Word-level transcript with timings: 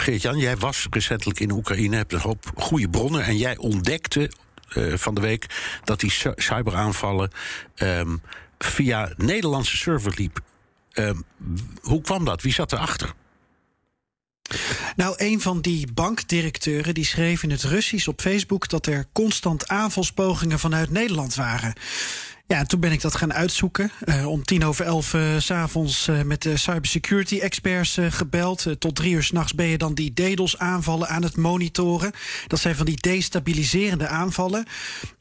Geert-Jan, 0.00 0.38
jij 0.38 0.56
was 0.56 0.86
recentelijk 0.90 1.40
in 1.40 1.50
Oekraïne, 1.50 1.96
hebt 1.96 2.12
een 2.12 2.20
hoop 2.20 2.52
goede 2.56 2.88
bronnen. 2.88 3.24
En 3.24 3.36
jij 3.36 3.56
ontdekte 3.56 4.30
uh, 4.76 4.94
van 4.96 5.14
de 5.14 5.20
week 5.20 5.46
dat 5.84 6.00
die 6.00 6.12
cyberaanvallen 6.36 7.30
um, 7.76 8.22
via 8.58 9.12
Nederlandse 9.16 9.76
server 9.76 10.12
liep. 10.16 10.40
Um, 10.92 11.24
hoe 11.80 12.00
kwam 12.00 12.24
dat? 12.24 12.42
Wie 12.42 12.52
zat 12.52 12.72
erachter? 12.72 13.12
Nou, 14.96 15.14
een 15.16 15.40
van 15.40 15.60
die 15.60 15.92
bankdirecteuren 15.92 16.94
die 16.94 17.04
schreef 17.04 17.42
in 17.42 17.50
het 17.50 17.62
Russisch 17.62 18.08
op 18.08 18.20
Facebook 18.20 18.68
dat 18.68 18.86
er 18.86 19.06
constant 19.12 19.68
aanvalspogingen 19.68 20.58
vanuit 20.58 20.90
Nederland 20.90 21.34
waren. 21.34 21.72
Ja, 22.48 22.64
toen 22.64 22.80
ben 22.80 22.92
ik 22.92 23.00
dat 23.00 23.16
gaan 23.16 23.32
uitzoeken. 23.32 23.90
Uh, 24.04 24.26
om 24.26 24.44
tien 24.44 24.64
over 24.64 24.84
elf 24.84 25.16
s 25.38 25.44
s'avonds 25.44 26.08
uh, 26.08 26.22
met 26.22 26.42
de 26.42 26.56
cybersecurity 26.56 27.38
experts 27.38 27.98
gebeld. 28.08 28.66
tot 28.78 28.96
drie 28.96 29.14
uur 29.14 29.22
s'nachts 29.22 29.54
ben 29.54 29.66
je 29.66 29.78
dan 29.78 29.94
die 29.94 30.12
DDoS 30.12 30.58
aanvallen 30.58 31.08
aan 31.08 31.22
het 31.22 31.36
monitoren. 31.36 32.12
Dat 32.46 32.58
zijn 32.58 32.76
van 32.76 32.86
die 32.86 33.00
destabiliserende 33.00 34.06
aanvallen. 34.06 34.66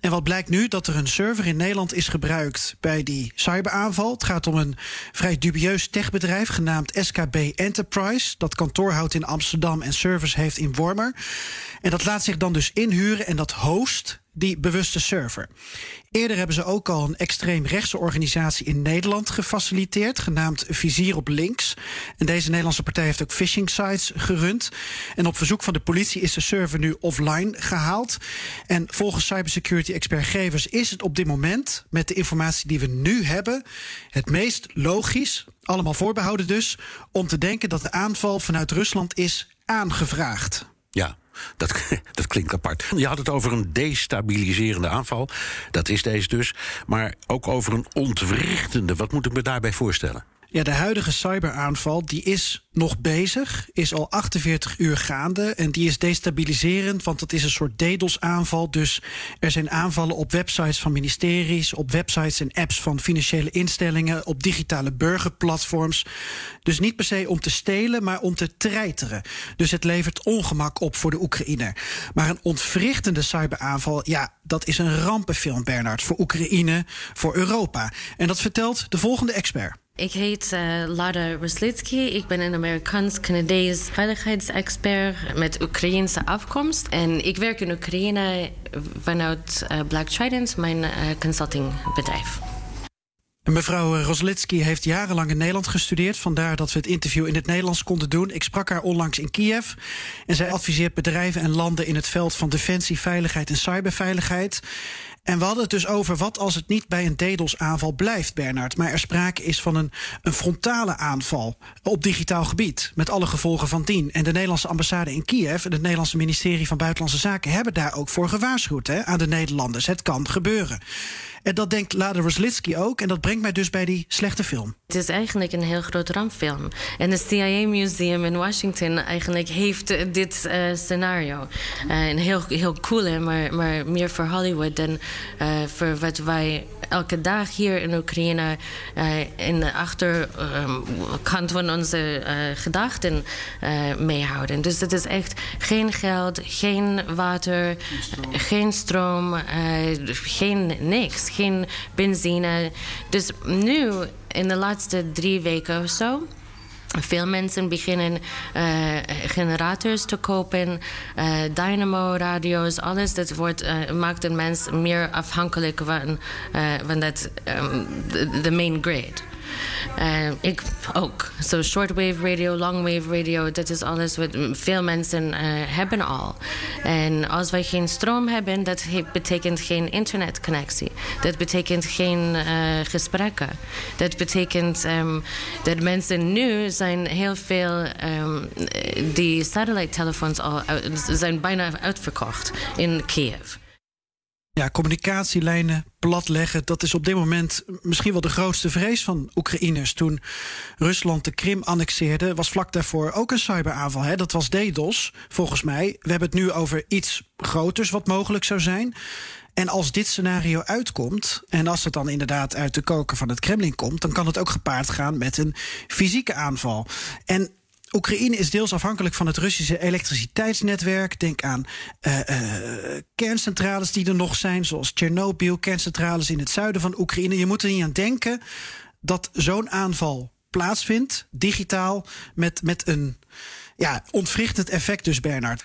En 0.00 0.10
wat 0.10 0.22
blijkt 0.22 0.48
nu? 0.48 0.68
Dat 0.68 0.86
er 0.86 0.96
een 0.96 1.06
server 1.06 1.46
in 1.46 1.56
Nederland 1.56 1.94
is 1.94 2.08
gebruikt 2.08 2.76
bij 2.80 3.02
die 3.02 3.32
cyberaanval. 3.34 4.12
Het 4.12 4.24
gaat 4.24 4.46
om 4.46 4.56
een 4.56 4.76
vrij 5.12 5.38
dubieus 5.38 5.88
techbedrijf 5.88 6.48
genaamd 6.48 6.98
SKB 7.00 7.36
Enterprise. 7.54 8.34
Dat 8.38 8.54
kantoor 8.54 8.92
houdt 8.92 9.14
in 9.14 9.24
Amsterdam 9.24 9.82
en 9.82 9.92
servers 9.92 10.34
heeft 10.34 10.58
in 10.58 10.74
Wormer. 10.74 11.14
En 11.80 11.90
dat 11.90 12.04
laat 12.04 12.24
zich 12.24 12.36
dan 12.36 12.52
dus 12.52 12.70
inhuren 12.72 13.26
en 13.26 13.36
dat 13.36 13.52
host 13.52 14.24
die 14.38 14.58
bewuste 14.58 15.00
server. 15.00 15.48
Eerder 16.10 16.36
hebben 16.36 16.54
ze 16.54 16.64
ook 16.64 16.88
al 16.88 17.04
een 17.04 17.16
extreem 17.16 17.66
rechtse 17.66 17.98
organisatie 17.98 18.66
in 18.66 18.82
Nederland 18.82 19.30
gefaciliteerd, 19.30 20.18
genaamd 20.18 20.64
Vizier 20.68 21.16
op 21.16 21.28
Links. 21.28 21.74
En 22.16 22.26
deze 22.26 22.48
Nederlandse 22.48 22.82
partij 22.82 23.04
heeft 23.04 23.22
ook 23.22 23.32
phishing 23.32 23.70
sites 23.70 24.12
gerund. 24.16 24.68
En 25.14 25.26
op 25.26 25.36
verzoek 25.36 25.62
van 25.62 25.72
de 25.72 25.80
politie 25.80 26.20
is 26.20 26.32
de 26.32 26.40
server 26.40 26.78
nu 26.78 26.96
offline 27.00 27.54
gehaald. 27.58 28.16
En 28.66 28.84
volgens 28.86 29.26
cybersecurity 29.26 29.92
expert 29.92 30.24
Gevers 30.24 30.66
is 30.66 30.90
het 30.90 31.02
op 31.02 31.16
dit 31.16 31.26
moment, 31.26 31.84
met 31.90 32.08
de 32.08 32.14
informatie 32.14 32.68
die 32.68 32.80
we 32.80 32.86
nu 32.86 33.24
hebben, 33.24 33.62
het 34.10 34.30
meest 34.30 34.66
logisch, 34.72 35.44
allemaal 35.62 35.94
voorbehouden 35.94 36.46
dus, 36.46 36.78
om 37.12 37.26
te 37.26 37.38
denken 37.38 37.68
dat 37.68 37.82
de 37.82 37.92
aanval 37.92 38.40
vanuit 38.40 38.70
Rusland 38.70 39.18
is 39.18 39.48
aangevraagd. 39.64 40.66
Ja, 40.90 41.16
dat, 41.56 41.88
dat 42.12 42.26
klinkt 42.26 42.52
apart. 42.52 42.84
Je 42.96 43.06
had 43.06 43.18
het 43.18 43.28
over 43.28 43.52
een 43.52 43.72
destabiliserende 43.72 44.88
aanval. 44.88 45.28
Dat 45.70 45.88
is 45.88 46.02
deze 46.02 46.28
dus. 46.28 46.54
Maar 46.86 47.14
ook 47.26 47.48
over 47.48 47.72
een 47.72 47.86
ontwrichtende. 47.92 48.94
Wat 48.94 49.12
moet 49.12 49.26
ik 49.26 49.32
me 49.32 49.42
daarbij 49.42 49.72
voorstellen? 49.72 50.24
Ja, 50.48 50.62
de 50.62 50.70
huidige 50.70 51.12
cyberaanval 51.12 52.06
die 52.06 52.22
is 52.22 52.66
nog 52.72 52.98
bezig, 52.98 53.68
is 53.72 53.94
al 53.94 54.10
48 54.10 54.78
uur 54.78 54.96
gaande 54.96 55.54
en 55.54 55.70
die 55.70 55.88
is 55.88 55.98
destabiliserend, 55.98 57.02
want 57.02 57.20
het 57.20 57.32
is 57.32 57.42
een 57.42 57.50
soort 57.50 57.78
DDoS-aanval. 57.78 58.70
Dus 58.70 59.02
er 59.38 59.50
zijn 59.50 59.70
aanvallen 59.70 60.16
op 60.16 60.32
websites 60.32 60.80
van 60.80 60.92
ministeries, 60.92 61.74
op 61.74 61.90
websites 61.90 62.40
en 62.40 62.52
apps 62.52 62.80
van 62.80 63.00
financiële 63.00 63.50
instellingen, 63.50 64.26
op 64.26 64.42
digitale 64.42 64.92
burgerplatforms. 64.92 66.04
Dus 66.62 66.80
niet 66.80 66.96
per 66.96 67.04
se 67.04 67.24
om 67.28 67.40
te 67.40 67.50
stelen, 67.50 68.02
maar 68.02 68.20
om 68.20 68.34
te 68.34 68.56
treiteren. 68.56 69.22
Dus 69.56 69.70
het 69.70 69.84
levert 69.84 70.24
ongemak 70.24 70.80
op 70.80 70.96
voor 70.96 71.10
de 71.10 71.20
Oekraïner. 71.22 71.76
Maar 72.14 72.30
een 72.30 72.40
ontwrichtende 72.42 73.22
cyberaanval, 73.22 74.00
ja, 74.10 74.34
dat 74.42 74.66
is 74.66 74.78
een 74.78 75.00
rampenfilm, 75.00 75.64
Bernard, 75.64 76.02
voor 76.02 76.18
Oekraïne, 76.18 76.84
voor 77.14 77.36
Europa. 77.36 77.92
En 78.16 78.26
dat 78.26 78.40
vertelt 78.40 78.86
de 78.88 78.98
volgende 78.98 79.32
expert. 79.32 79.84
Ik 79.96 80.12
heet 80.12 80.50
uh, 80.54 80.60
Lara 80.86 81.34
Roslitsky. 81.34 81.96
Ik 81.96 82.26
ben 82.26 82.40
een 82.40 82.54
Amerikaans-Canadees 82.54 83.88
veiligheidsexpert 83.92 85.36
met 85.36 85.62
Oekraïense 85.62 86.26
afkomst. 86.26 86.86
En 86.86 87.24
ik 87.24 87.36
werk 87.36 87.60
in 87.60 87.70
Oekraïne 87.70 88.50
vanuit 89.02 89.66
uh, 89.72 89.80
Black 89.88 90.08
Trident, 90.08 90.56
mijn 90.56 90.78
uh, 90.78 90.90
consultingbedrijf. 91.20 92.38
Mevrouw 93.42 94.02
Roslitsky 94.02 94.56
heeft 94.56 94.84
jarenlang 94.84 95.30
in 95.30 95.36
Nederland 95.36 95.68
gestudeerd. 95.68 96.16
Vandaar 96.16 96.56
dat 96.56 96.72
we 96.72 96.78
het 96.78 96.88
interview 96.88 97.26
in 97.26 97.34
het 97.34 97.46
Nederlands 97.46 97.82
konden 97.82 98.10
doen. 98.10 98.30
Ik 98.30 98.42
sprak 98.42 98.68
haar 98.68 98.82
onlangs 98.82 99.18
in 99.18 99.30
Kiev. 99.30 99.72
En 100.26 100.34
zij 100.34 100.52
adviseert 100.52 100.94
bedrijven 100.94 101.40
en 101.40 101.50
landen 101.50 101.86
in 101.86 101.94
het 101.94 102.08
veld 102.08 102.34
van 102.34 102.48
defensie, 102.48 102.98
veiligheid 102.98 103.50
en 103.50 103.56
cyberveiligheid. 103.56 104.60
En 105.26 105.38
we 105.38 105.44
hadden 105.44 105.62
het 105.62 105.70
dus 105.70 105.86
over 105.86 106.16
wat 106.16 106.38
als 106.38 106.54
het 106.54 106.68
niet 106.68 106.88
bij 106.88 107.06
een 107.06 107.16
DDoS-aanval 107.16 107.92
blijft, 107.92 108.34
Bernard. 108.34 108.76
Maar 108.76 108.92
er 108.92 108.98
sprake 108.98 109.44
is 109.44 109.62
van 109.62 109.76
een, 109.76 109.90
een 110.22 110.32
frontale 110.32 110.96
aanval 110.96 111.58
op 111.82 112.02
digitaal 112.02 112.44
gebied. 112.44 112.92
Met 112.94 113.10
alle 113.10 113.26
gevolgen 113.26 113.68
van 113.68 113.82
dien. 113.82 114.12
En 114.12 114.24
de 114.24 114.32
Nederlandse 114.32 114.68
ambassade 114.68 115.14
in 115.14 115.24
Kiev 115.24 115.64
en 115.64 115.72
het 115.72 115.80
Nederlandse 115.80 116.16
ministerie 116.16 116.66
van 116.66 116.76
Buitenlandse 116.76 117.18
Zaken 117.18 117.50
hebben 117.50 117.74
daar 117.74 117.94
ook 117.94 118.08
voor 118.08 118.28
gewaarschuwd 118.28 118.86
hè, 118.86 119.04
aan 119.04 119.18
de 119.18 119.26
Nederlanders. 119.26 119.86
Het 119.86 120.02
kan 120.02 120.28
gebeuren. 120.28 120.78
En 121.46 121.54
dat 121.54 121.70
denkt 121.70 121.92
Lada 121.92 122.20
Roslitsky 122.20 122.76
ook. 122.76 123.00
En 123.00 123.08
dat 123.08 123.20
brengt 123.20 123.42
mij 123.42 123.52
dus 123.52 123.70
bij 123.70 123.84
die 123.84 124.04
slechte 124.08 124.44
film. 124.44 124.74
Het 124.86 124.96
is 124.96 125.08
eigenlijk 125.08 125.52
een 125.52 125.62
heel 125.62 125.82
groot 125.82 126.08
rampfilm. 126.08 126.68
En 126.98 127.10
het 127.10 127.20
CIA 127.28 127.68
Museum 127.68 128.24
in 128.24 128.36
Washington 128.36 128.98
eigenlijk 128.98 129.48
heeft 129.48 130.14
dit 130.14 130.44
uh, 130.46 130.74
scenario. 130.74 131.46
Een 131.88 132.18
heel, 132.18 132.42
heel 132.48 132.80
cool, 132.80 133.20
maar, 133.20 133.54
maar 133.54 133.86
meer 133.86 134.10
voor 134.10 134.26
Hollywood 134.26 134.76
dan 134.76 134.98
voor 135.66 135.96
wat 135.96 136.18
wij 136.18 136.66
elke 136.88 137.20
dag 137.20 137.56
hier 137.56 137.82
in 137.82 137.94
Oekraïne 137.94 138.56
in 139.36 139.60
de 139.60 139.72
achterkant 139.72 141.52
van 141.52 141.70
onze 141.70 142.22
gedachten 142.54 143.24
meehouden. 143.98 144.60
Dus 144.60 144.80
het 144.80 144.92
is 144.92 145.06
echt 145.06 145.40
geen 145.58 145.92
geld, 145.92 146.40
geen 146.42 147.14
water, 147.14 147.76
geen 148.32 148.72
stroom, 148.72 149.34
geen 150.12 150.76
niks 150.80 151.30
geen 151.30 151.66
benzine. 151.94 152.70
Dus 153.10 153.30
nu, 153.44 153.92
in 154.28 154.48
de 154.48 154.56
laatste 154.56 155.12
drie 155.12 155.40
weken 155.40 155.82
of 155.82 155.90
zo. 155.90 156.26
Veel 156.86 157.26
mensen 157.26 157.68
beginnen 157.68 158.12
uh, 158.12 158.98
generators 159.26 160.04
te 160.04 160.16
kopen, 160.16 160.80
uh, 161.18 161.38
dynamo-radio's, 161.54 162.80
alles. 162.80 163.14
Dat 163.14 163.34
wordt, 163.34 163.62
uh, 163.62 163.90
maakt 163.90 164.24
een 164.24 164.36
mens 164.36 164.70
meer 164.70 165.10
afhankelijk 165.10 165.80
van, 165.84 166.18
van 166.86 167.00
dat, 167.00 167.30
um, 168.44 168.56
main 168.56 168.78
grid. 168.80 169.22
Uh, 169.98 170.30
ik 170.40 170.62
ook. 170.92 171.32
Zo 171.42 171.62
shortwave 171.62 172.30
radio, 172.30 172.56
longwave 172.56 173.16
radio, 173.16 173.50
dat 173.50 173.70
is 173.70 173.82
alles 173.82 174.16
wat 174.16 174.36
veel 174.52 174.82
mensen 174.82 175.22
uh, 175.22 175.36
hebben 175.66 176.00
al. 176.00 176.34
En 176.82 177.28
als 177.28 177.50
wij 177.50 177.62
geen 177.62 177.88
stroom 177.88 178.28
hebben, 178.28 178.64
dat 178.64 178.84
betekent 179.12 179.60
geen 179.60 179.90
internetconnectie. 179.90 180.92
Dat 181.20 181.38
betekent 181.38 181.84
geen 181.84 182.34
uh, 182.34 182.44
gesprekken. 182.82 183.48
Dat 183.96 184.16
betekent 184.16 184.84
um, 184.84 185.22
dat 185.62 185.80
mensen 185.80 186.32
nu 186.32 186.70
zijn 186.70 187.06
heel 187.06 187.36
veel 187.36 187.86
um, 188.04 188.48
die 189.14 189.44
satellite 189.44 189.88
telefoons 189.88 190.40
al 190.40 190.62
zijn 191.10 191.40
bijna 191.40 191.80
uitverkocht 191.80 192.50
in 192.76 193.04
Kiev. 193.06 193.56
Ja, 194.58 194.70
communicatielijnen 194.70 195.84
platleggen, 195.98 196.64
dat 196.64 196.82
is 196.82 196.94
op 196.94 197.04
dit 197.04 197.14
moment 197.14 197.64
misschien 197.82 198.12
wel 198.12 198.20
de 198.20 198.28
grootste 198.28 198.70
vrees 198.70 199.04
van 199.04 199.30
Oekraïners. 199.34 199.92
Toen 199.92 200.20
Rusland 200.76 201.24
de 201.24 201.30
Krim 201.30 201.62
annexeerde, 201.62 202.34
was 202.34 202.50
vlak 202.50 202.72
daarvoor 202.72 203.12
ook 203.12 203.30
een 203.30 203.38
cyberaanval. 203.38 204.02
Hè? 204.02 204.16
Dat 204.16 204.32
was 204.32 204.48
DDoS, 204.48 205.12
volgens 205.28 205.62
mij. 205.62 205.96
We 206.00 206.10
hebben 206.10 206.28
het 206.28 206.38
nu 206.38 206.52
over 206.52 206.84
iets 206.88 207.22
groters 207.36 207.90
wat 207.90 208.06
mogelijk 208.06 208.44
zou 208.44 208.60
zijn. 208.60 208.94
En 209.54 209.68
als 209.68 209.92
dit 209.92 210.06
scenario 210.06 210.62
uitkomt, 210.62 211.42
en 211.48 211.66
als 211.66 211.84
het 211.84 211.92
dan 211.92 212.08
inderdaad 212.08 212.56
uit 212.56 212.74
de 212.74 212.82
koker 212.82 213.16
van 213.16 213.28
het 213.28 213.40
Kremlin 213.40 213.74
komt, 213.74 214.00
dan 214.00 214.12
kan 214.12 214.26
het 214.26 214.38
ook 214.38 214.50
gepaard 214.50 214.90
gaan 214.90 215.18
met 215.18 215.38
een 215.38 215.54
fysieke 215.86 216.34
aanval. 216.34 216.86
En 217.24 217.55
Oekraïne 217.92 218.36
is 218.36 218.50
deels 218.50 218.72
afhankelijk 218.72 219.14
van 219.14 219.26
het 219.26 219.36
Russische 219.36 219.78
elektriciteitsnetwerk. 219.78 221.20
Denk 221.20 221.42
aan 221.42 221.64
uh, 222.00 222.20
uh, 222.30 223.00
kerncentrales 223.14 223.92
die 223.92 224.06
er 224.06 224.14
nog 224.14 224.36
zijn, 224.36 224.64
zoals 224.64 224.92
Tsjernobyl, 224.92 225.58
kerncentrales 225.58 226.30
in 226.30 226.38
het 226.38 226.50
zuiden 226.50 226.80
van 226.80 226.98
Oekraïne. 226.98 227.38
Je 227.38 227.46
moet 227.46 227.62
er 227.62 227.70
niet 227.70 227.82
aan 227.82 227.92
denken 227.92 228.40
dat 229.00 229.30
zo'n 229.32 229.70
aanval 229.70 230.32
plaatsvindt, 230.50 231.28
digitaal, 231.30 232.06
met, 232.34 232.62
met 232.62 232.88
een 232.88 233.16
ja, 233.76 234.04
ontwrichtend 234.10 234.68
effect 234.68 235.04
dus, 235.04 235.20
Bernard. 235.20 235.64